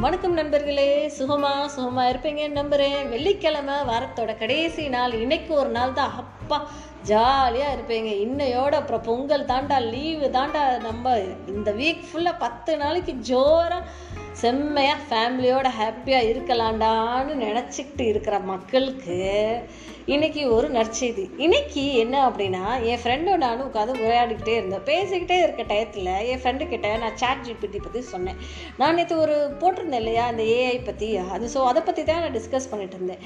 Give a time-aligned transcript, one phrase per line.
[0.00, 1.12] வணக்கம் நண்பர்களே.
[1.18, 5.12] சுகமா சுகமா இருப்பீங்கன்னு நம்புறேன் வெள்ளிக்கிழமை வாரத்தோட கடைசி நாள்.
[5.12, 6.14] இன்னைக்கு ஒரு நாள் தான்.
[6.16, 6.68] அப்பா
[7.02, 8.10] ஜாலியாக இருப்பீங்க.
[8.26, 10.80] இன்னையோட அப்புறம் பொங்கல் தாண்டா லீவு தாண்டா.
[10.80, 13.88] நம்ம இந்த வீக் ஃபுல்லாக பத்து நாளைக்கு ஜோராக
[14.40, 19.16] செம்மையாக ஃபேமிலியோட ஹாப்பியாக இருக்கலாண்டான்னு நினச்சிக்கிட்டு இருக்கிற மக்களுக்கு
[20.14, 21.24] இன்றைக்கி ஒரு நற்செய்தி.
[21.44, 26.92] இன்றைக்கி என்ன அப்படின்னா என் ஃப்ரெண்டும் நானும் உட்காந்து உரையாடிக்கிட்டே இருந்தேன் பேசிக்கிட்டே இருக்க டயத்தில் என் ஃப்ரெண்டு கிட்டே
[27.02, 28.38] நான் சாட் ஜிபிடி பற்றி சொன்னேன்.
[28.80, 32.72] நான் நேற்று ஒரு போட்டிருந்தேன் இல்லையா அந்த ஏஐ பற்றி அது ஸோ அதை பற்றி தான் நான் டிஸ்கஸ்
[32.72, 33.24] பண்ணிட்டு இருந்தேன்.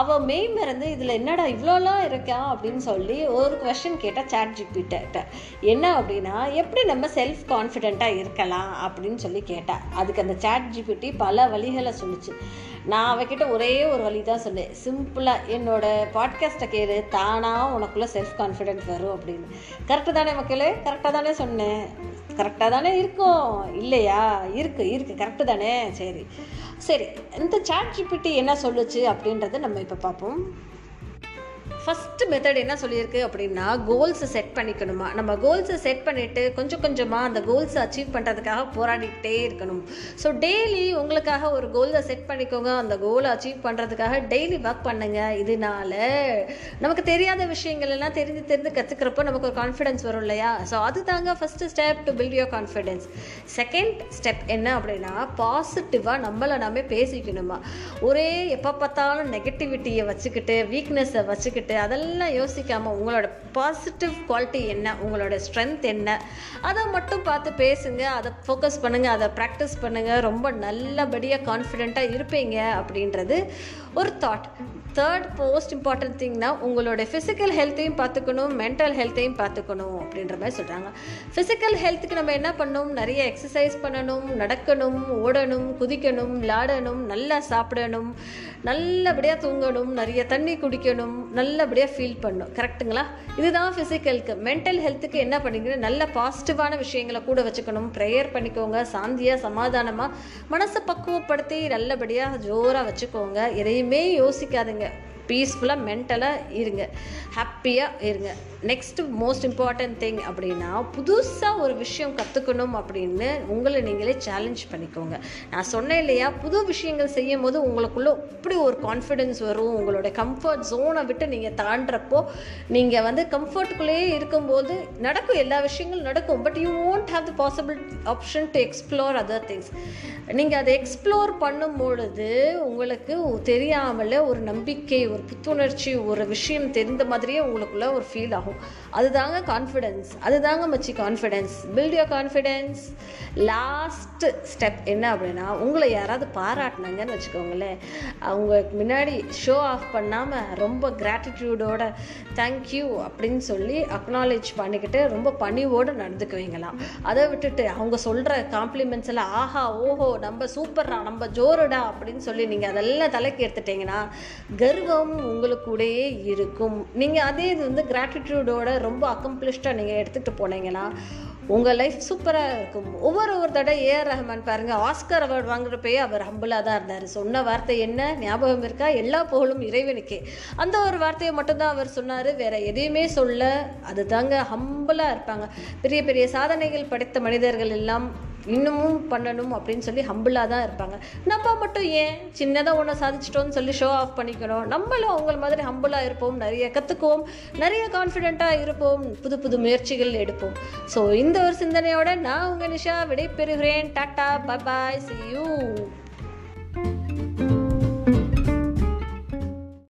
[0.00, 2.36] அவள் மெய் மறந்து இதில் என்னடா இவ்வளோலாம் இருக்கா?
[2.50, 5.24] அப்படின்னு சொல்லி ஒரு கொஷின் கேட்டால் சாட் ஜிபிட்ட
[5.72, 8.70] என்ன அப்படின்னா எப்படி நம்ம செல்ஃப் கான்ஃபிடென்ட்டாக இருக்கலாம்?
[8.86, 12.32] அப்படின்னு சொல்லி கேட்டேன் அதுக்கு அந்த சாட் ஜிபிடி பல வழிகளை சொல்லுச்சு.
[12.84, 17.08] நான் அவகிட்ட ஒரே ஒரு வழி தான் சொன்னேன் சிம்பிளாக என்னோட பாட்காஸ்ட்டை கேளு.
[17.08, 19.46] தானாக உனக்குள்ளே செல்ஃப் கான்ஃபிடென்ட் வரும் அப்படின்னு.
[19.88, 20.72] கரெக்டு தானே மக்களே?
[20.72, 21.86] கரெக்டாக தானே சொன்னேன்.
[22.36, 23.74] கரெக்டாக தானே இருக்கும்.
[23.76, 24.44] இல்லையா?
[24.44, 25.14] இருக்கு இருக்கு.
[25.14, 25.88] கரெக்டு தானே?
[25.92, 26.26] சரி.
[26.76, 27.04] சரி
[27.38, 30.68] இந்த சாட் ஜிபிடி என்ன சொல்லுச்சு அப்படின்றத நம்ம இப்போ பார்ப்போம்.
[31.84, 35.06] ஃபஸ்ட்டு மெத்தட் என்ன சொல்லியிருக்கு அப்படின்னா கோல்ஸை செட் பண்ணிக்கணுமா?
[35.18, 39.80] நம்ம கோல்ஸை செட் பண்ணிவிட்டு கொஞ்சம் கொஞ்சமாக அந்த கோல்ஸை அச்சீவ் பண்ணுறதுக்காக போராடிக்கிட்டே இருக்கணும்.
[40.22, 42.70] ஸோ டெய்லி உங்களுக்காக ஒரு கோலை செட் பண்ணிக்கோங்க.
[42.82, 45.94] அந்த கோலை அச்சீவ் பண்ணுறதுக்காக டெய்லி ஒர்க் பண்ணுங்கள் இதனால
[46.82, 50.50] நமக்கு தெரியாத விஷயங்கள் எல்லாம் தெரிஞ்சு தெரிஞ்சு கற்றுக்கிறப்போ நமக்கு ஒரு கான்ஃபிடன்ஸ் வரும் இல்லையா?
[50.72, 53.06] ஸோ அது தாங்க first step to build your confidence
[53.56, 57.58] second step என்ன அப்படின்னா பாசிட்டிவாக நம்மளை நாமே பேசிக்கணுமா?
[58.10, 64.94] ஒரே எப்போ பார்த்தாலும் நெகட்டிவிட்டியை வச்சுக்கிட்டு வீக்னஸை வச்சுக்கிட்டு அதெல்லாம் யோசிக்காமல் உங்களோட பாசிட்டிவ் குவாலிட்டி என்ன?
[65.04, 66.22] உங்களோட ஸ்ட்ரென்த் என்ன?
[66.60, 73.50] அதை மட்டும் பார்த்து பேசுங்க அதை ஃபோக்கஸ் பண்ணுங்கள் அதை ப்ராக்டிஸ் பண்ணுங்கள் ரொம்ப நல்லபடியாக கான்ஃபிடெண்ட்டாக இருப்பீங்க அப்படின்றது
[73.94, 74.46] ஒரு தாட்
[74.98, 80.88] தேர்ட் மோஸ்ட் இம்பார்ட்டன்ட் திங்னா உங்களோட ஃபிசிக்கல் ஹெல்த்தையும் பார்த்துக்கணும் மென்டல் ஹெல்த்தையும் பார்த்துக்கணும் அப்படின்ற மாதிரி சொல்கிறாங்க
[81.34, 82.90] ஃபிசிக்கல் ஹெல்த்துக்கு நம்ம என்ன பண்ணணும்?
[83.00, 88.10] நிறைய எக்ஸசைஸ் பண்ணணும் நடக்கணும் ஓடணும் குதிக்கணும் விளாடணும் நல்லா சாப்பிடணும்
[88.68, 92.50] நல்லபடியாக தூங்கணும் நிறைய தண்ணி குடிக்கணும் நல்லபடியாக ஃபீல் பண்ணணும்.
[92.58, 93.04] கரெக்ட்டுங்களா
[93.40, 97.88] இதுதான் ஃபிசிக்கலுக்கு மென்டல் ஹெல்த்துக்கு என்ன பண்ணிக்கணும் நல்ல பாசிட்டிவான விஷயங்களை கூட வச்சுக்கணும்.
[97.98, 100.10] ப்ரேயர் பண்ணிக்கோங்க சாந்தியாக சமாதானமாக
[100.52, 103.38] மனசை பக்குவப்படுத்தி நல்லபடியாக ஜோராக வச்சுக்கோங்க.
[103.62, 104.79] எதையுமே யோசிக்காதுங்க.
[104.80, 104.96] பண்ணுங்கள்
[105.30, 106.84] பீஸ்ஃபுல்லாக மென்டலாக இருங்க.
[107.38, 108.30] ஹாப்பியாக இருங்க.
[108.70, 115.16] நெக்ஸ்ட்டு மோஸ்ட் இம்பார்ட்டன்ட் திங் அப்படின்னா புதுசாக ஒரு விஷயம் கற்றுக்கணும் அப்படின்னு உங்களை நீங்களே சேலஞ்ச் பண்ணிக்கோங்க.
[115.52, 119.72] நான் சொன்னேன் இல்லையா புது விஷயங்கள் செய்யும் போது உங்களுக்குள்ள இப்படி ஒரு கான்ஃபிடென்ஸ் வரும்.
[119.78, 122.20] உங்களோட கம்ஃபர்ட் ஜோனை விட்டு நீங்கள் தாண்டுறப்போ
[122.76, 124.74] நீங்கள் வந்து கம்ஃபர்ட்டுக்குள்ளேயே இருக்கும்போது
[125.06, 126.42] நடக்கும் எல்லா விஷயங்களும் நடக்கும்.
[126.48, 127.80] But you won't have the possible
[128.14, 129.72] option to explore other things
[130.38, 132.30] நீங்கள் அதை எக்ஸ்ப்ளோர் பண்ணும் பொழுது
[132.68, 133.14] உங்களுக்கு
[133.50, 138.58] தெரியாமலே ஒரு நம்பிக்கை ஒரு புத்துணர்ச்சி ஒரு விஷயம் தெரிந்த மாதிரியே உங்களுக்குள்ள ஒரு ஃபீல் ஆகும்.
[138.98, 142.82] அதுதாங்க கான்ஃபிடென்ஸ் அதுதாங்க மச்சி confidence build your confidence
[143.50, 147.78] last step என்ன அப்படின்னா உங்களை யாராவது பாராட்டினாங்கன்னு வச்சுக்கோங்களேன்.
[148.30, 149.14] அவங்களுக்கு முன்னாடி
[149.44, 151.82] ஷோ ஆஃப் பண்ணாமல் ரொம்ப கிராட்டிடியூடோட
[152.40, 156.78] தேங்க்யூ அப்படின்னு சொல்லி அக்னாலேஜ் பண்ணிக்கிட்டு ரொம்ப பணிவோடு நடந்துக்குவீங்களாம்.
[157.02, 162.70] அதை விட்டுட்டு அவங்க சொல்கிற காம்ப்ளிமெண்ட்ஸ் எல்லாம் ஆஹா ஓஹோ நம்ம சூப்பர்ரா நம்ம ஜோருடா அப்படின்னு சொல்லி நீங்கள்
[162.70, 164.00] அதெல்லாம் தலைக்கு எடுத்துட்டீங்கன்னா
[164.62, 166.86] கர்வம் உங்களுக்கூடயே இருக்கும்.
[166.94, 170.84] நீங்கள் அதே இது வந்து கிராட்டிடியூடோட ரொம்ப அக்கம்ப்ளிஷ்டாக நீங்கள் எடுத்துகிட்டு போனீங்கன்னா
[171.46, 172.88] உங்கள் லைஃப் சூப்பராக இருக்கும்.
[173.08, 177.06] ஒவ்வொரு ஒரு தடவை ஏஆர் ரஹ்மான் பாருங்கள் ஆஸ்கர் அவார்டு வாங்குறப்பயே அவர் ஹம்பிளாக தான் இருந்தார்.
[177.06, 178.88] சொன்ன வார்த்தை என்ன ஞாபகம் இருக்கா?
[179.02, 180.18] எல்லா புகழும் இறைவனுக்கே.
[180.56, 185.46] அந்த ஒரு வார்த்தையை மட்டும்தான் அவர் சொன்னார் வேற எதையுமே சொல்ல அது தாங்க ஹம்பிளாக இருப்பாங்க.
[185.82, 190.96] பெரிய பெரிய சாதனைகள் படைத்த மனிதர்கள் எல்லாம் இன்னமும் பண்ணணும் அப்படின்னு சொல்லி ஹம்பிளாக தான் இருப்பாங்க.
[191.24, 196.36] நம்ம மட்டும் ஏன் சின்னதாக ஒன்று சாதிச்சிட்டோம்னு சொல்லி ஷோ ஆஃப் பண்ணிக்கணும் நம்மளும் அவங்கள மாதிரி ஹம்பிளாக இருப்போம்
[196.36, 197.24] நிறைய கற்றுக்குவோம்
[197.58, 200.54] நிறைய கான்ஃபிடென்ட்டாக இருப்போம் புது புது முயற்சிகள் எடுப்போம்.
[200.94, 205.46] ஸோ இந்த ஒரு சிந்தனையோட நான் உங்கள் நிஷா விடை பெறுகிறேன் டாட்டா பாய் சி யூ